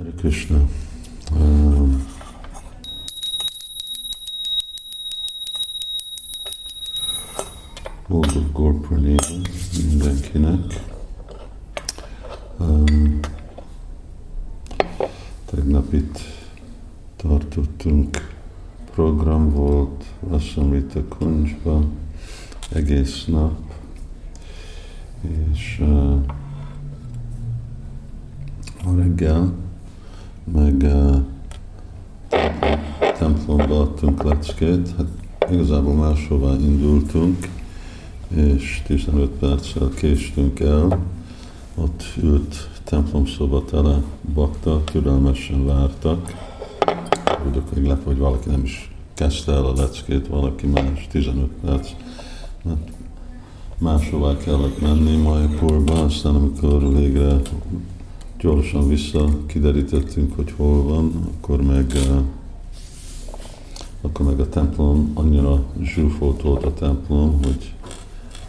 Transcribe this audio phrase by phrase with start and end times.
[0.00, 0.58] Hare Krishna.
[1.32, 2.06] Um,
[8.08, 9.24] boldog Gorpurnéva
[9.88, 10.84] mindenkinek.
[12.58, 13.20] Um,
[15.44, 16.18] tegnap itt
[17.16, 18.34] tartottunk,
[18.90, 21.84] program volt Vasamrita Kuncsba
[22.72, 23.74] egész nap,
[25.52, 26.22] és uh,
[28.84, 29.68] a reggel
[30.82, 31.22] meg
[33.18, 35.06] templomba adtunk leckét, hát
[35.50, 37.48] igazából máshová indultunk,
[38.28, 40.98] és 15 perccel késtünk el,
[41.74, 44.02] ott ült templomszoba tele
[44.34, 46.48] bakta, türelmesen vártak.
[47.42, 51.88] Tudok meglep, hogy valaki nem is kezdte el a leckét, valaki más 15 perc,
[52.62, 52.90] mert
[53.78, 57.40] máshová kellett menni Majapurba, aztán amikor végre
[58.40, 61.92] gyorsan vissza kiderítettünk, hogy hol van, akkor meg,
[64.00, 67.74] akkor meg a templom annyira zsúfolt volt a templom, hogy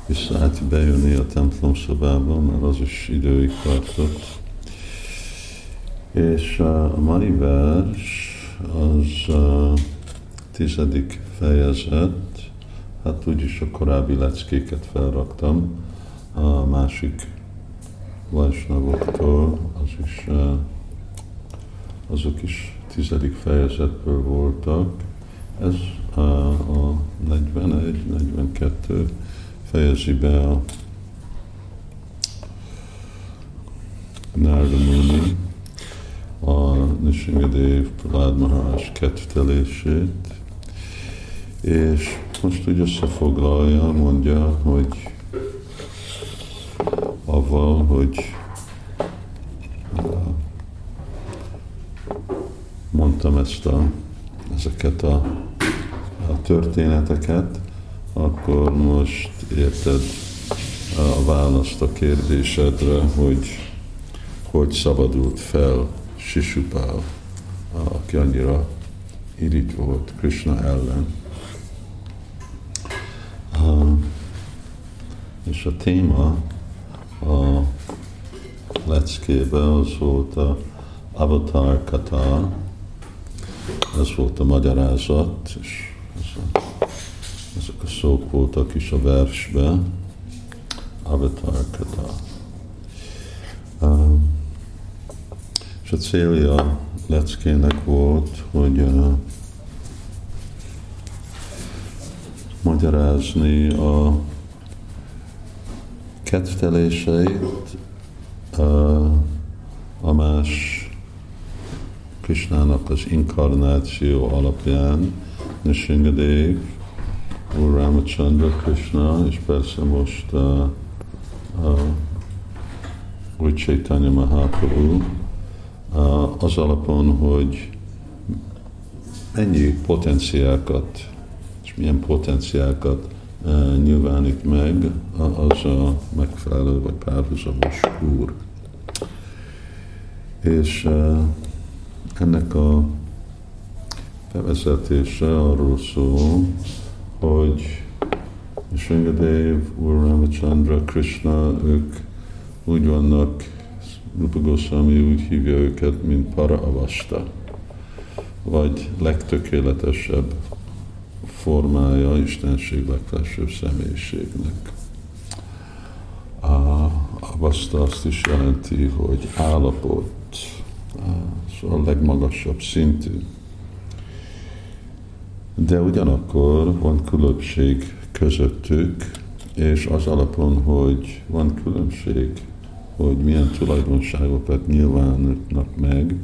[0.05, 4.39] visszaállt bejönni a templom szobába, mert az is időig tartott.
[6.11, 8.35] És a mai vers
[8.79, 9.73] az a
[10.51, 12.51] tizedik fejezet,
[13.03, 15.69] hát úgyis a korábbi leckéket felraktam,
[16.33, 17.27] a másik
[18.31, 20.27] Vajsnavoktól, az is,
[22.07, 24.93] azok is tizedik fejezetből voltak.
[25.61, 25.73] Ez
[26.13, 29.09] a, a 41-42
[29.71, 30.61] fejezi be a
[34.33, 35.35] Narda Muni,
[36.39, 40.33] a Nishingadev Prahlad Maharaj kettelését,
[41.61, 44.87] és most úgy összefoglalja, mondja, hogy
[47.51, 48.35] avval, hogy
[52.91, 53.83] mondtam ezt a,
[54.55, 55.13] ezeket a,
[56.29, 57.59] a történeteket,
[58.13, 60.01] akkor most érted
[60.97, 63.47] a választ a kérdésedre, hogy
[64.51, 67.03] hogy szabadult fel Sisupál,
[67.71, 68.69] aki annyira
[69.35, 71.05] irigy volt Krishna ellen.
[75.43, 76.37] És a téma
[77.25, 77.65] a
[78.85, 80.57] leckébe az volt a
[81.13, 82.49] Avatar Kata,
[83.99, 85.89] ez volt a magyarázat, és
[87.57, 89.79] ezek a szók voltak is a versbe,
[91.03, 92.13] Avatar Kata.
[93.79, 94.19] Uh,
[95.83, 99.17] és a célja a leckének volt, hogy uh,
[102.61, 104.19] magyarázni a
[106.31, 107.77] kedveléseit
[110.01, 110.49] a más
[112.21, 115.13] Krishnának az inkarnáció alapján,
[115.61, 116.57] Nishingadev,
[117.59, 120.69] Úr Ramachandra Krishna, és persze most uh,
[121.59, 121.79] uh,
[123.37, 125.01] Úr Chaitanya Mahaprabhu,
[125.93, 127.69] uh, az alapon, hogy
[129.35, 131.09] mennyi potenciákat,
[131.63, 133.07] és milyen potenciákat
[133.83, 137.79] nyilvánít meg az a megfelelő vagy párhuzamos
[138.17, 138.33] úr.
[140.43, 140.89] És
[142.19, 142.83] ennek a
[144.33, 146.45] bevezetése arról szól,
[147.19, 147.83] hogy
[148.75, 151.95] Sringadev, Úr Ramachandra, Krishna, ők
[152.63, 153.43] úgy vannak,
[154.19, 157.25] Rupa Goswami úgy hívja őket, mint para avasta,
[158.43, 160.33] vagy legtökéletesebb
[161.41, 164.71] formája Istenség legfelsőbb személyiségnek.
[166.41, 170.11] A baszta azt is jelenti, hogy állapot,
[171.59, 173.21] szóval a legmagasabb szintű.
[175.55, 179.11] De ugyanakkor van különbség közöttük,
[179.55, 182.31] és az alapon, hogy van különbség,
[182.95, 186.15] hogy milyen tulajdonságokat nyilvánulnak meg,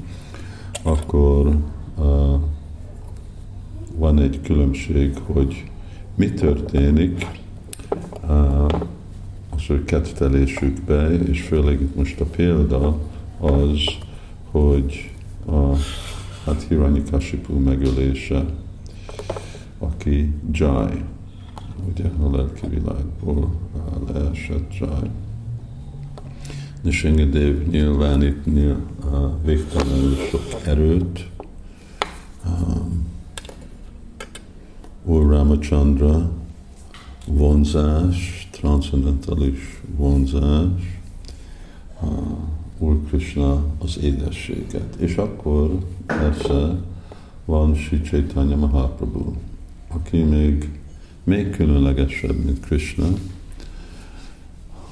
[0.84, 1.58] akkor
[1.98, 2.40] uh,
[3.98, 5.72] van egy különbség, hogy
[6.16, 7.28] mi történik
[9.50, 13.00] az ő kettelésükbe, és főleg itt most a példa
[13.40, 13.80] az,
[14.52, 15.12] hogy
[15.48, 15.76] a
[16.46, 18.46] hát Hiranyikasipu megölése,
[19.80, 21.04] aki Jai,
[21.92, 23.56] ugye a lelki világból
[24.14, 25.10] leesett Jai.
[26.82, 28.66] Nishingadev nyilvánítni
[29.12, 31.30] a végtelenül sok erőt,
[35.10, 36.30] Úr Ramachandra
[37.28, 41.02] vonzás, transzendentális vonzás,
[42.78, 44.96] Úr Krishna az édességet.
[44.96, 46.82] És akkor persze
[47.46, 49.34] van Sri Chaitanya Mahaprabhu,
[49.88, 50.70] aki még,
[51.24, 53.08] még különlegesebb, mint Krishna.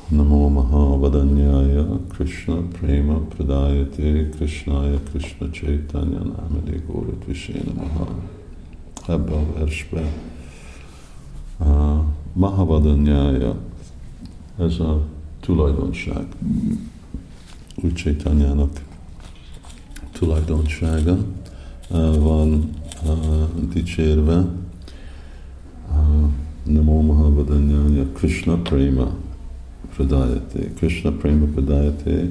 [0.08, 8.35] Namo Maha Vadanyaya Krishna Prema Pradayate Krishnaya Krishna Chaitanya Namade Górat Viséna Maha.
[9.08, 10.14] Ebbe a versbe
[11.58, 12.04] uh,
[12.34, 13.56] Mahavadanyája,
[14.60, 15.02] ez a
[15.40, 16.26] tulajdonság.
[17.84, 17.94] Úgy
[20.12, 21.18] tulajdonsága
[22.20, 22.70] van
[23.74, 24.46] dicsérve.
[26.64, 29.16] Namo Mahavadanyája Krishna Prema
[29.96, 30.74] Pradayate.
[30.74, 32.28] Krishna Prema Pradayate.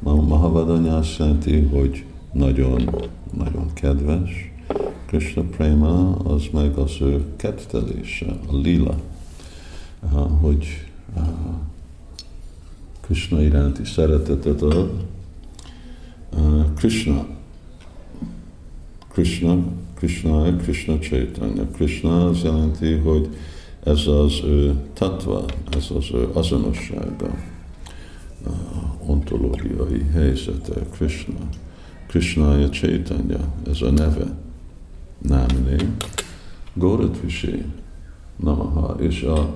[0.00, 2.90] Mahavadanya azt jelenti, hogy nagyon,
[3.38, 4.53] nagyon kedves.
[5.14, 8.96] Krishna Prema az meg az ő kettelése, a lila,
[10.40, 10.86] hogy
[13.00, 14.90] Krishna iránti szeretetet ad.
[16.76, 17.26] Krishna,
[19.12, 19.58] Krishna,
[19.94, 21.66] Krishna, Krishna Chaitanya.
[21.66, 23.28] Krishna az jelenti, hogy
[23.84, 27.34] ez az ő tatva, ez az ő azonossága,
[29.06, 31.48] ontológiai helyzete, Krishna.
[32.06, 34.42] Krishna Chaitanya, ez a neve,
[35.28, 35.76] námné,
[36.74, 37.64] Góratvisi,
[38.36, 39.54] Namaha, és a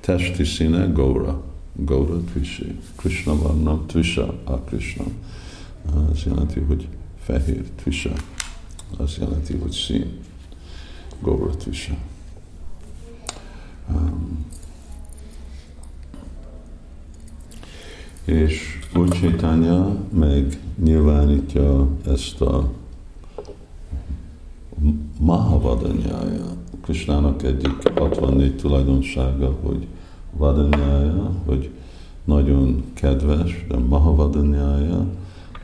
[0.00, 1.42] testi színe Góra,
[1.72, 2.78] Gaura Tvisi.
[2.96, 5.04] Krishna van, nem Tvisa, a Krishna.
[6.12, 6.88] Ez jelenti, hogy
[7.18, 8.12] fehér, Tvisa.
[8.96, 10.18] Az jelenti, hogy szín.
[11.20, 11.94] Gaura Tvisa.
[13.88, 14.44] Um,
[18.24, 19.36] és Úr
[20.12, 22.72] meg nyilvánítja ezt a
[25.20, 26.56] Mahavadanyája.
[26.82, 29.86] Krishnának egyik 64 tulajdonsága, hogy
[30.32, 31.70] vadanyája, hogy
[32.24, 35.06] nagyon kedves, de mahavadanyája,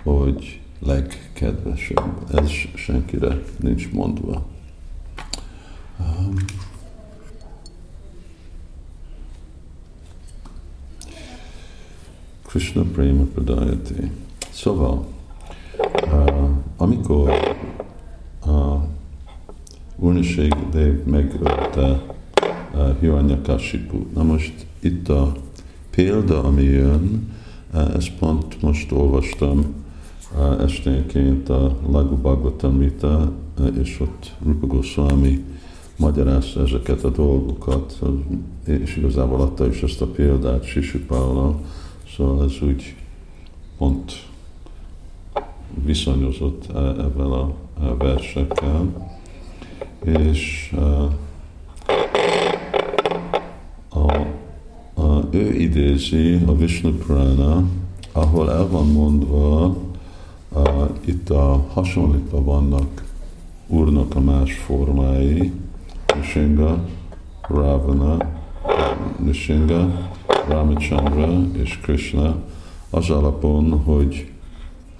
[0.02, 2.14] hogy legkedvesebb.
[2.32, 4.46] Ez senkire nincs mondva.
[12.46, 14.10] Krishna Prema Pradayati.
[14.52, 15.06] Szóval,
[16.04, 17.49] uh, amikor
[20.02, 22.02] Úrniség Dev megölte
[23.00, 23.96] Hiranyakashipu.
[24.14, 25.32] Na most itt a
[25.90, 27.32] példa, ami jön,
[27.96, 29.74] ezt pont most olvastam
[30.58, 33.32] esténként a Lagu Bhagavatamrita,
[33.80, 35.44] és ott Rupa Goswami
[35.96, 37.98] magyarázta ezeket a dolgokat,
[38.66, 41.60] és igazából adta is ezt a példát Sisupállal,
[42.16, 42.96] szóval ez úgy
[43.78, 44.12] pont
[45.84, 47.54] viszonyozott ebben a
[47.98, 49.08] versekkel,
[50.04, 50.74] és
[55.30, 57.64] ő idézi a Vishnu Purana,
[58.12, 59.76] ahol el van mondva,
[60.52, 63.04] uh, itt a hasonlítva vannak
[63.66, 65.52] úrnak a más formái,
[66.16, 66.84] Nishinga,
[67.48, 68.16] Ravana,
[69.24, 70.10] Nishinga,
[70.48, 72.36] Ramachandra és Krishna,
[72.90, 74.32] az alapon, hogy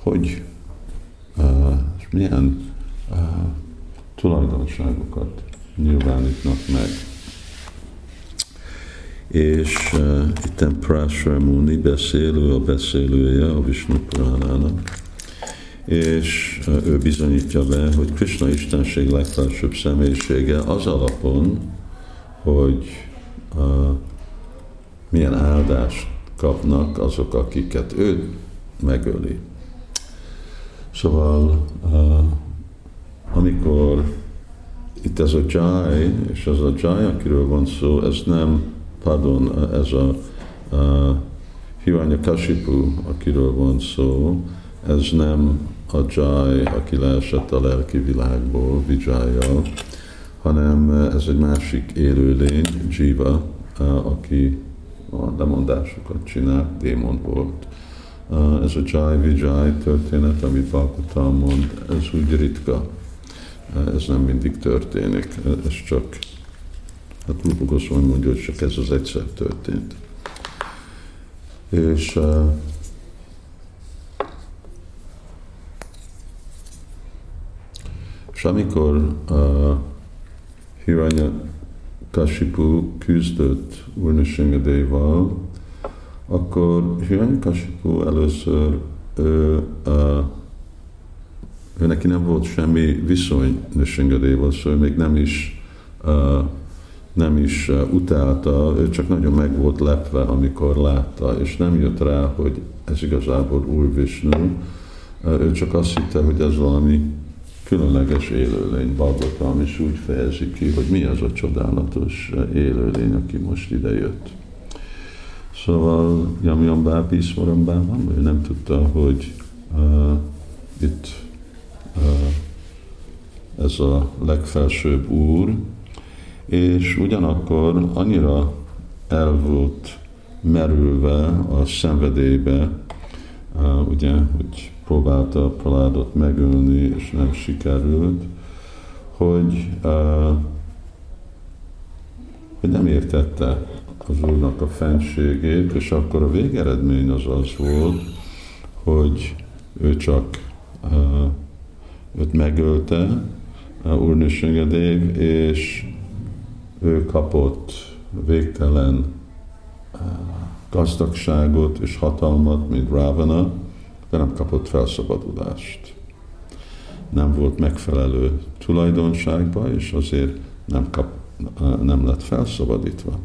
[0.03, 0.43] hogy
[1.37, 1.45] uh,
[2.11, 2.73] milyen
[3.11, 3.17] uh,
[4.21, 5.43] tulajdonságokat
[5.77, 6.89] nyilvánítnak meg.
[9.29, 15.01] És uh, itt Prasramuni beszélő, a beszélője a Vishnu Puránának,
[15.85, 21.59] és uh, ő bizonyítja be, hogy Krishna Istenség legfelsőbb személyisége az alapon,
[22.43, 22.87] hogy
[23.57, 23.97] uh,
[25.09, 28.29] milyen áldást kapnak azok, akiket ő
[28.81, 29.39] megöli.
[30.95, 32.25] Szóval, uh,
[33.33, 34.05] amikor
[35.03, 38.63] itt ez a Jai, és az a Jai, akiről van szó, ez nem
[39.03, 40.09] pardon, ez a,
[40.77, 41.23] a
[41.85, 44.41] Hiranya Kashipu, akiről van szó,
[44.87, 49.63] ez nem a Jai, aki leesett a lelki világból, Vijaya,
[50.43, 53.43] hanem ez egy másik élőlény, Jiva,
[54.03, 54.59] aki
[55.11, 57.67] a lemondásokat csinál, démon volt.
[58.63, 62.87] Ez a Jai Vijay történet, amit Bhagavatam mond, ez úgy ritka.
[63.95, 65.29] Ez nem mindig történik,
[65.67, 66.19] ez csak
[67.27, 69.95] Hát Rupa Goswami mondja, hogy csak ez az egyszer történt.
[71.69, 72.53] És uh,
[78.33, 79.77] és amikor uh,
[80.85, 81.31] Hiranya
[82.11, 85.39] Kashipu küzdött Urnishingadéval,
[86.27, 88.79] akkor Hiranya Kashipu először
[89.17, 90.25] ő, uh,
[91.81, 95.63] ő neki nem volt semmi viszony Nishingadéval, szóval még nem is
[96.05, 96.45] uh,
[97.13, 102.33] nem is utálta, ő csak nagyon meg volt lepve, amikor látta, és nem jött rá,
[102.37, 104.51] hogy ez igazából Úr Vishnu,
[105.25, 107.03] ő csak azt hitte, hogy ez valami
[107.65, 108.95] különleges élőlény.
[108.95, 114.29] Bhagavatam is úgy fejezi ki, hogy mi az a csodálatos élőlény, aki most ide jött.
[115.65, 116.27] Szóval
[116.83, 119.33] Bábi Ismarambában ő nem tudta, hogy
[119.75, 120.13] uh,
[120.81, 121.30] itt uh,
[123.63, 125.55] ez a legfelsőbb úr,
[126.45, 128.53] és ugyanakkor annyira
[129.09, 129.99] el volt
[130.41, 132.69] merülve a szenvedélybe,
[133.89, 138.23] ugye, hogy próbálta a Praládot megölni, és nem sikerült,
[139.17, 139.69] hogy,
[142.61, 143.67] hogy nem értette
[144.07, 148.03] az Úrnak a fenségét, és akkor a végeredmény az az volt,
[148.83, 149.35] hogy
[149.81, 150.39] ő csak
[152.19, 153.23] őt megölte,
[153.85, 154.23] uh, Úr
[155.17, 155.87] és
[156.79, 157.73] ő kapott
[158.27, 159.05] végtelen
[159.95, 160.01] uh,
[160.71, 163.53] gazdagságot és hatalmat, mint Ravana,
[164.11, 165.95] de nem kapott felszabadulást.
[167.11, 171.07] Nem volt megfelelő tulajdonságba, és azért nem, kap,
[171.83, 173.19] nem lett felszabadítva.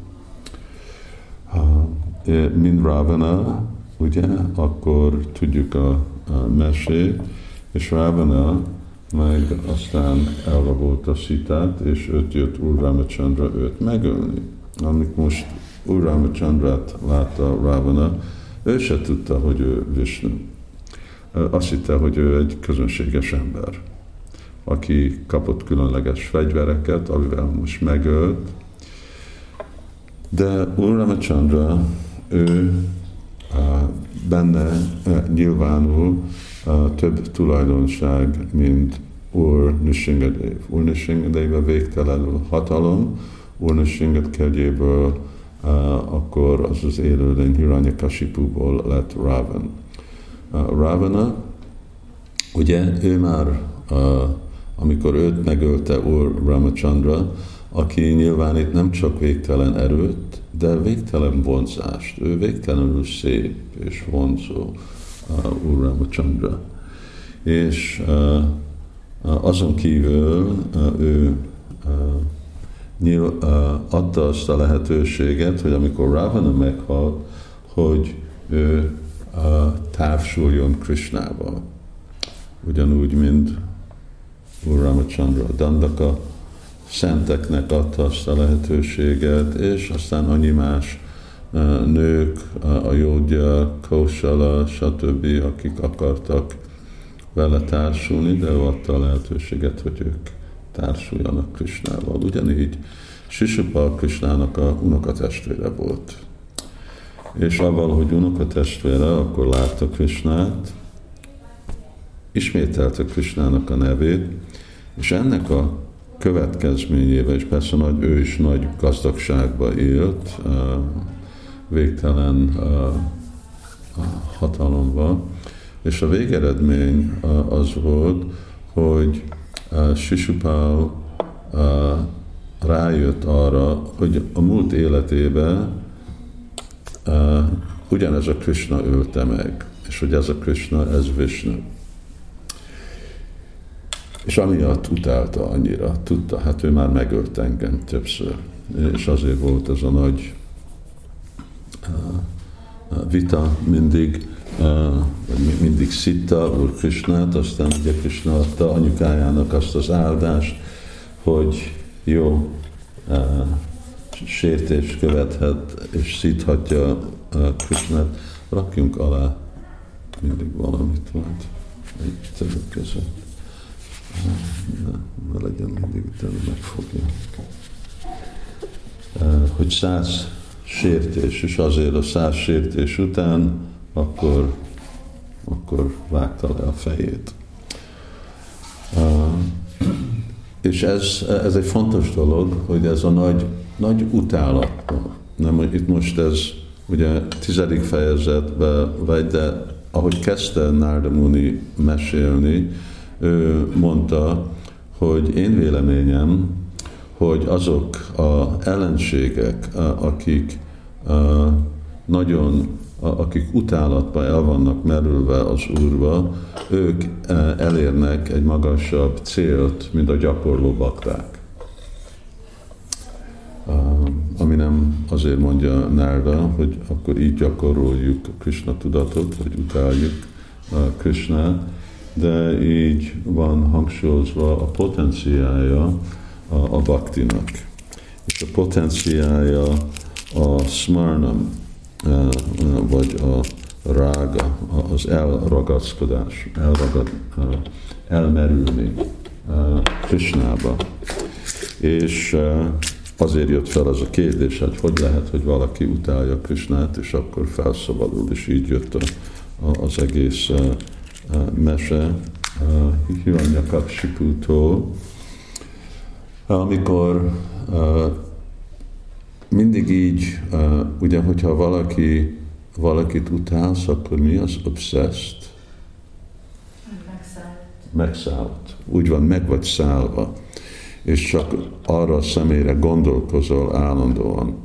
[2.56, 3.64] Mint Ravana,
[3.98, 5.90] ugye, akkor tudjuk a,
[6.28, 7.22] a mesét,
[7.72, 8.62] és Ravana
[9.16, 10.18] meg aztán
[10.48, 14.42] elrabolta Szitát, és őt jött Úr Ramachandra őt megölni.
[14.84, 15.46] Amik most
[15.84, 18.20] Úr Ramachandrát látta Ravana,
[18.64, 20.30] ő se tudta, hogy ő Vishnu
[21.50, 23.82] azt hitte, hogy ő egy közönséges ember,
[24.64, 28.50] aki kapott különleges fegyvereket, amivel most megölt.
[30.30, 31.86] De Úr Ramachandra,
[32.28, 32.74] ő
[34.30, 34.70] benne
[35.34, 36.24] nyilvánul
[36.96, 39.00] több tulajdonság, mint
[39.36, 40.58] Úr Nishingadev.
[40.70, 43.20] Úr Nishingadev végtelenül hatalom,
[43.58, 45.18] Úr Nishingad kegyéből
[46.06, 49.70] akkor az az élőlény Hiranyakashipuból lett Ravan.
[50.52, 51.36] Ravana,
[52.54, 53.60] ugye ő már,
[54.76, 57.36] amikor őt megölte Úr Ramachandra,
[57.72, 62.22] aki nyilván itt nem csak végtelen erőt, de végtelen vonzást.
[62.22, 64.72] Ő végtelenül szép és vonzó
[65.64, 66.62] Úr Ramachandra.
[67.44, 68.04] És
[69.26, 70.56] azon kívül
[71.00, 71.36] ő
[73.90, 77.26] adta azt a lehetőséget, hogy amikor Ravana meghalt,
[77.74, 78.16] hogy
[78.50, 78.98] ő
[79.92, 81.62] társuljon Krishnával.
[82.68, 83.50] Ugyanúgy, mint
[84.64, 86.20] Úr Ramachandra Dandaka
[86.90, 91.00] szenteknek adta azt a lehetőséget, és aztán annyi más
[91.86, 92.40] nők,
[92.84, 96.56] a Jódja, Kausala, stb., akik akartak
[97.36, 100.30] vele társulni, de ő adta a lehetőséget, hogy ők
[100.72, 102.16] társuljanak Krishnával.
[102.24, 102.78] Ugyanígy
[103.28, 106.26] Sisupal Krishnának a unokatestvére volt
[107.38, 110.74] és avval, hogy unoka testvére, akkor látta Krisnát,
[112.32, 114.26] ismételte Krisnának a nevét,
[114.98, 115.84] és ennek a
[116.20, 120.42] következményével, és persze nagy, ő is nagy gazdagságba élt,
[121.68, 122.60] végtelen
[124.38, 125.24] hatalomba,
[125.86, 128.26] és a végeredmény az volt,
[128.74, 129.24] hogy
[129.96, 131.04] Sisupál
[132.62, 135.82] rájött arra, hogy a múlt életében
[137.90, 141.54] ugyanez a Krishna ölte meg, és hogy ez a Krishna, ez Vishnu.
[144.26, 148.36] És amiatt utálta annyira, tudta, hát ő már megölt engem többször.
[148.94, 150.34] És azért volt ez a nagy
[153.10, 154.28] vita mindig,
[155.62, 160.56] mindig szitta Úr Krishnát, aztán ugye Krishna adta anyukájának azt az áldást,
[161.24, 161.74] hogy
[162.04, 162.50] jó,
[164.26, 167.00] sértés követhet és szíthatja
[167.58, 169.38] Krishnát, rakjunk alá
[170.22, 171.26] mindig valamit majd
[172.04, 173.24] egy török között.
[174.86, 174.92] Ne,
[175.34, 177.02] ne legyen mindig utána megfogja.
[179.56, 180.28] Hogy száz
[180.64, 183.60] sértés, és azért a száz sértés után,
[183.96, 184.54] akkor,
[185.44, 187.34] akkor vágta le a fejét.
[190.62, 193.46] És ez, ez egy fontos dolog, hogy ez a nagy
[193.78, 194.94] nagy utálat.
[195.36, 196.40] Nem, hogy itt most ez
[196.86, 202.70] ugye tizedik fejezetben vagy, de ahogy kezdte Narda Muni mesélni,
[203.20, 204.48] ő mondta,
[204.98, 206.50] hogy én véleményem,
[207.18, 209.68] hogy azok a ellenségek,
[210.00, 210.60] akik
[212.06, 212.68] nagyon,
[213.00, 216.36] akik utálatba el vannak merülve az Úrba,
[216.70, 217.04] ők
[217.58, 221.36] elérnek egy magasabb célt, mint a gyakorló bakták.
[224.38, 230.14] ami nem azért mondja Nárda, hogy akkor így gyakoroljuk Krishna tudatot, vagy utáljuk
[230.98, 231.62] Krishnát,
[232.14, 236.00] de így van hangsúlyozva a potenciája
[236.50, 237.52] a, a baktinak.
[238.26, 239.64] És a potenciája
[240.34, 241.50] a smarnam,
[242.88, 243.40] vagy a
[243.92, 244.58] rága,
[244.94, 247.10] az elragaszkodás, elragad,
[248.08, 248.94] elmerülni
[250.02, 250.76] Krishnába.
[251.80, 252.38] És
[253.18, 257.48] azért jött fel az a kérdés, hogy hogy lehet, hogy valaki utálja Krishnát, és akkor
[257.48, 259.00] felszabadul, és így jött a,
[259.66, 260.76] a, az egész a,
[261.34, 262.16] a mese
[263.24, 264.92] Hiranyakapsipútól,
[266.48, 267.32] amikor
[269.50, 270.56] mindig így, a,
[271.00, 272.38] ugye, hogyha valaki
[272.78, 274.56] valakit utálsz, akkor mi az?
[274.66, 275.38] Obsessed?
[277.08, 277.58] Megszállt.
[277.92, 278.76] Megszállt.
[278.86, 280.34] Úgy van, meg vagy szállva.
[281.04, 284.56] És csak arra a személyre gondolkozol állandóan.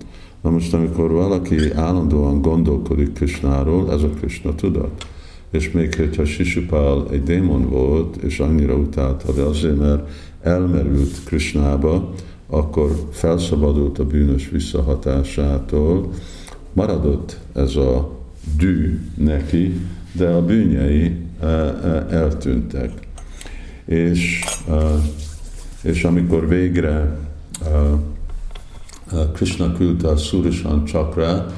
[0.42, 5.06] Na most, amikor valaki állandóan gondolkodik Krisnáról, ez a Krishna tudat.
[5.50, 10.10] És még hogyha Sisupál egy démon volt, és annyira utálta, de azért, mert
[10.42, 12.12] elmerült Krishnába,
[12.50, 16.12] akkor felszabadult a bűnös visszahatásától,
[16.72, 18.18] maradott ez a
[18.56, 19.80] dű neki,
[20.12, 22.92] de a bűnjei e, e, eltűntek.
[23.84, 24.74] És, e,
[25.82, 27.18] és amikor végre
[29.32, 31.52] Krishna küldte a Surishan csakrát,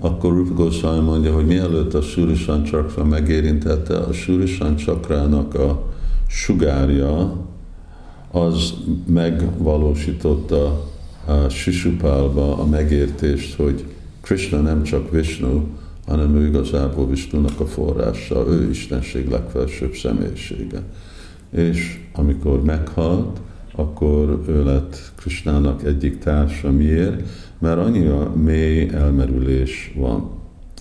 [0.00, 5.92] akkor Rupa Goswami mondja, hogy mielőtt a Surishan csakra megérintette, a Surishan csakrának a
[6.28, 7.44] sugárja,
[8.30, 8.74] az
[9.06, 10.88] megvalósította
[11.26, 13.84] a Sisupálba a megértést, hogy
[14.20, 15.62] Krishna nem csak Vishnu,
[16.06, 20.82] hanem ő igazából Vishnunak a forrása, ő Istenség legfelsőbb személyisége.
[21.50, 23.40] És amikor meghalt,
[23.74, 26.70] akkor ő lett Krishnának egyik társa.
[26.70, 27.28] Miért?
[27.58, 30.30] Mert annyira mély elmerülés van.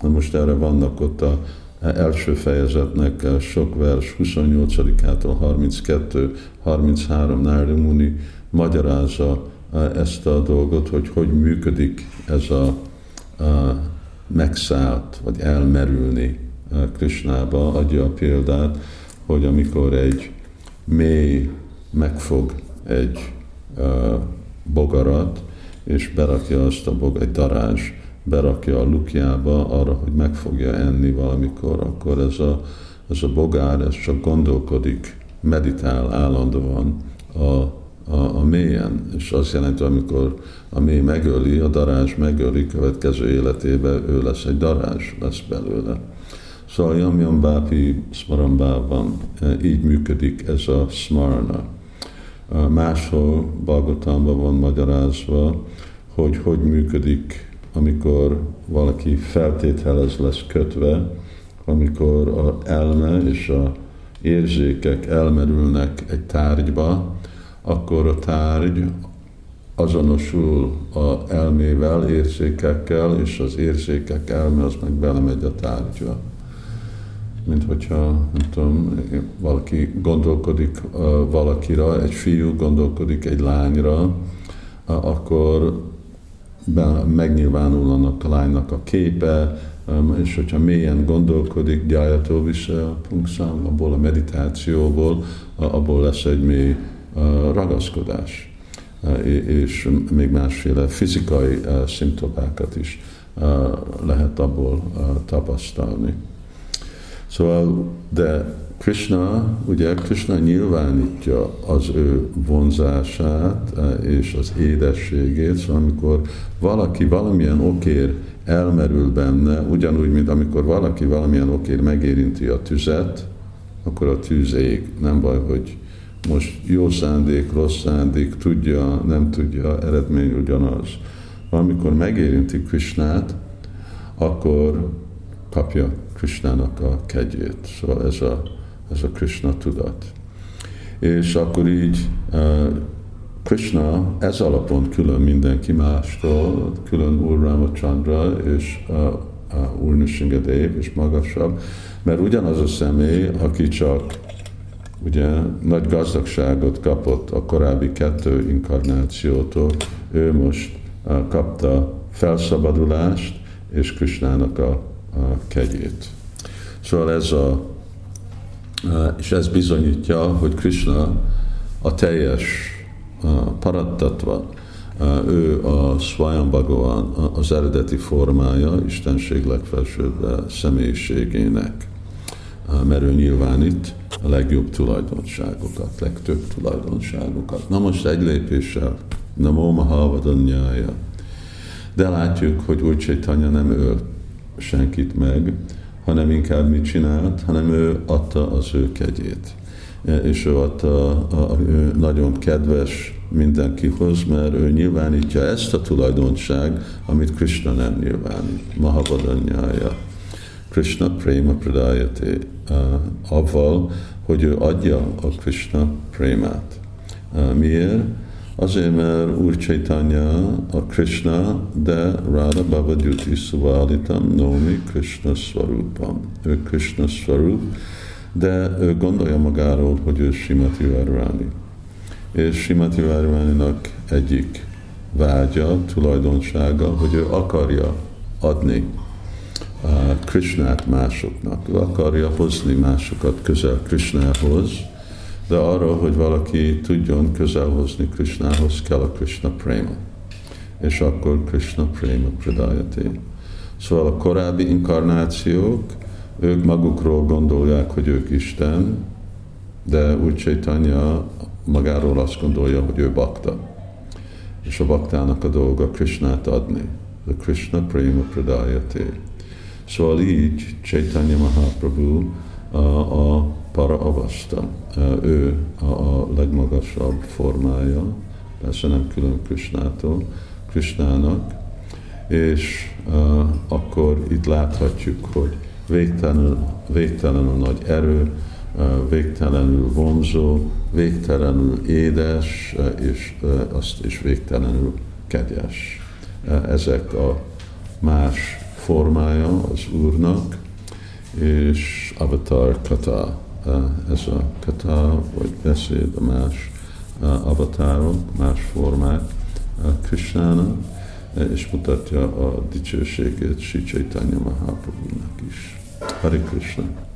[0.02, 1.44] Na most erre vannak ott a
[1.82, 8.16] első fejezetnek sok vers, 28-ától 32, 33 Nárdi Muni
[8.50, 9.48] magyarázza
[9.96, 12.78] ezt a dolgot, hogy hogy működik ez a
[14.28, 16.40] megszállt, vagy elmerülni
[16.98, 18.78] Krisnába, adja a példát,
[19.26, 20.32] hogy amikor egy
[20.84, 21.50] mély
[21.92, 23.32] megfog egy
[24.64, 25.44] bogarat,
[25.84, 27.82] és berakja azt a bog, egy darázs,
[28.30, 32.62] berakja a lukjába arra, hogy meg fogja enni valamikor, akkor ez a,
[33.10, 36.96] ez a bogár, ez csak gondolkodik, meditál állandóan
[37.34, 37.78] a
[38.10, 40.36] a, a mélyen, és azt jelenti, amikor
[40.70, 46.00] a mély megöli, a darázs megöli, következő életében ő lesz egy darázs, lesz belőle.
[46.70, 51.64] Szóval Yam Bápi Smarambában e, így működik ez a smarna.
[52.70, 55.66] Máshol Balgotamban van magyarázva,
[56.16, 57.49] hogy hogy működik,
[57.80, 61.12] amikor valaki feltételez lesz kötve,
[61.66, 63.72] amikor a elme és a
[64.22, 67.16] érzékek elmerülnek egy tárgyba,
[67.62, 68.84] akkor a tárgy
[69.76, 76.18] azonosul a elmével, érzékekkel, és az érzékek elme az meg belemegy a tárgyba.
[77.44, 79.00] Mint hogyha, nem tudom,
[79.40, 80.82] valaki gondolkodik
[81.30, 84.16] valakira, egy fiú gondolkodik egy lányra,
[84.86, 85.89] akkor
[87.16, 89.62] megnyilvánulnak a lánynak a képe,
[90.22, 92.98] és hogyha mélyen gondolkodik, gyájató vissza a
[93.66, 95.24] abból a meditációból,
[95.56, 96.76] abból lesz egy mély
[97.54, 98.54] ragaszkodás,
[99.46, 103.02] és még másféle fizikai szimptomákat is
[104.06, 104.84] lehet abból
[105.26, 106.14] tapasztalni.
[107.28, 116.22] Szóval, de Krishna, ugye Krishna nyilvánítja az ő vonzását és az édességét, szóval amikor
[116.60, 118.14] valaki valamilyen okér
[118.46, 123.28] elmerül benne, ugyanúgy, mint amikor valaki valamilyen okér megérinti a tüzet,
[123.84, 124.88] akkor a tűz ég.
[125.02, 125.78] Nem baj, hogy
[126.30, 130.88] most jó szándék, rossz szándék, tudja, nem tudja, eredmény ugyanaz.
[131.50, 133.36] Amikor megérinti Krishnát,
[134.16, 134.90] akkor
[135.52, 137.58] kapja Krishnának a kegyét.
[137.80, 138.44] Szóval ez a,
[138.92, 140.06] ez a Krishna tudat.
[141.00, 142.00] És akkor így
[142.34, 142.68] uh,
[143.44, 148.96] Krishna ez alapon külön mindenki mástól, külön Úr Ramachandra és uh,
[149.54, 151.60] uh, Úr Nishingadev és magasabb,
[152.04, 154.20] mert ugyanaz a személy, aki csak
[155.06, 155.28] ugye
[155.64, 159.70] nagy gazdagságot kapott a korábbi kettő inkarnációtól,
[160.12, 160.78] ő most
[161.30, 163.40] kapta felszabadulást
[163.72, 164.70] és Krisnának a,
[165.16, 166.06] a kegyét.
[166.80, 167.69] Szóval ez a,
[169.18, 171.22] és ez bizonyítja, hogy Krishna
[171.82, 172.44] a teljes
[173.60, 174.50] parattatva,
[175.28, 181.88] Ő a Swayam Bhagavan, az eredeti formája, Istenség legfelsőbb személyiségének,
[182.88, 187.70] mert ő nyilvánít a legjobb tulajdonságokat, legtöbb tulajdonságokat.
[187.70, 188.98] Na most egy lépéssel,
[189.34, 190.94] Namo Mahavadanyája.
[191.94, 194.00] De látjuk, hogy úgy Csaitanya nem öl
[194.58, 195.54] senkit meg,
[196.10, 199.54] hanem inkább mit csinált, hanem ő adta az ő kegyét.
[200.24, 201.28] És ő adta
[201.68, 208.78] ő nagyon kedves mindenkihoz, mert ő nyilvánítja ezt a tulajdonság, amit Krishna nem nyilvánít.
[208.78, 209.98] Mahavadanyája.
[210.70, 212.38] Krishna Prema Pradayate,
[213.30, 213.92] avval,
[214.26, 216.80] hogy ő adja a Krishna prémát.
[217.58, 218.02] Miért?
[218.60, 226.20] Azért, mert Úr Chaitanya a Krishna, de Radha Bhavadyuti Suvalitam Nomi Krishna Svarupam.
[226.44, 227.62] Ő Krishna Svarup,
[228.34, 231.48] de ő gondolja magáról, hogy ő Simati Varvani.
[232.32, 234.66] És Simati Varvaninak egyik
[235.12, 237.96] vágya, tulajdonsága, hogy ő akarja
[238.40, 238.84] adni
[240.26, 241.70] Krishnát másoknak.
[241.70, 244.72] Ő akarja hozni másokat közel Krishnához,
[245.50, 249.90] de arra, hogy valaki tudjon közelhozni Krishnához, kell a Krishna Prema.
[250.82, 253.20] És akkor Krishna Prema Pradayati.
[253.82, 255.84] Szóval a korábbi inkarnációk,
[256.40, 258.98] ők magukról gondolják, hogy ők Isten,
[259.84, 261.28] de úgy Chaitanya
[261.66, 263.58] magáról azt gondolja, hogy ő bakta.
[264.62, 266.82] És a baktának a dolga Krishnát adni.
[267.26, 269.06] The Krishna Prema Pradayati.
[269.88, 272.30] Szóval így Chaitanya Mahaprabhu
[272.72, 274.68] a, a para avasta.
[275.22, 278.04] Ő a, legmagasabb formája,
[278.62, 280.24] persze nem külön Krishnától,
[280.70, 281.54] Krishnának,
[282.28, 282.92] és
[283.68, 285.56] akkor itt láthatjuk, hogy
[285.88, 288.32] végtelenül, végtelenül nagy erő,
[289.10, 290.60] végtelenül vonzó,
[290.92, 293.36] végtelenül édes, és
[293.72, 294.94] azt is végtelenül
[295.28, 296.02] kegyes.
[296.68, 297.42] Ezek a
[298.00, 300.58] más formája az Úrnak,
[301.40, 303.48] és avatar kata,
[304.12, 306.72] ez a kata, vagy beszéd a más
[307.44, 309.22] avatárok, más formák
[310.02, 310.78] Krishnának,
[311.54, 315.80] és mutatja a dicsőségét Sri Chaitanya Mahaprabhu-nak is.
[316.22, 317.09] Hari Krishna!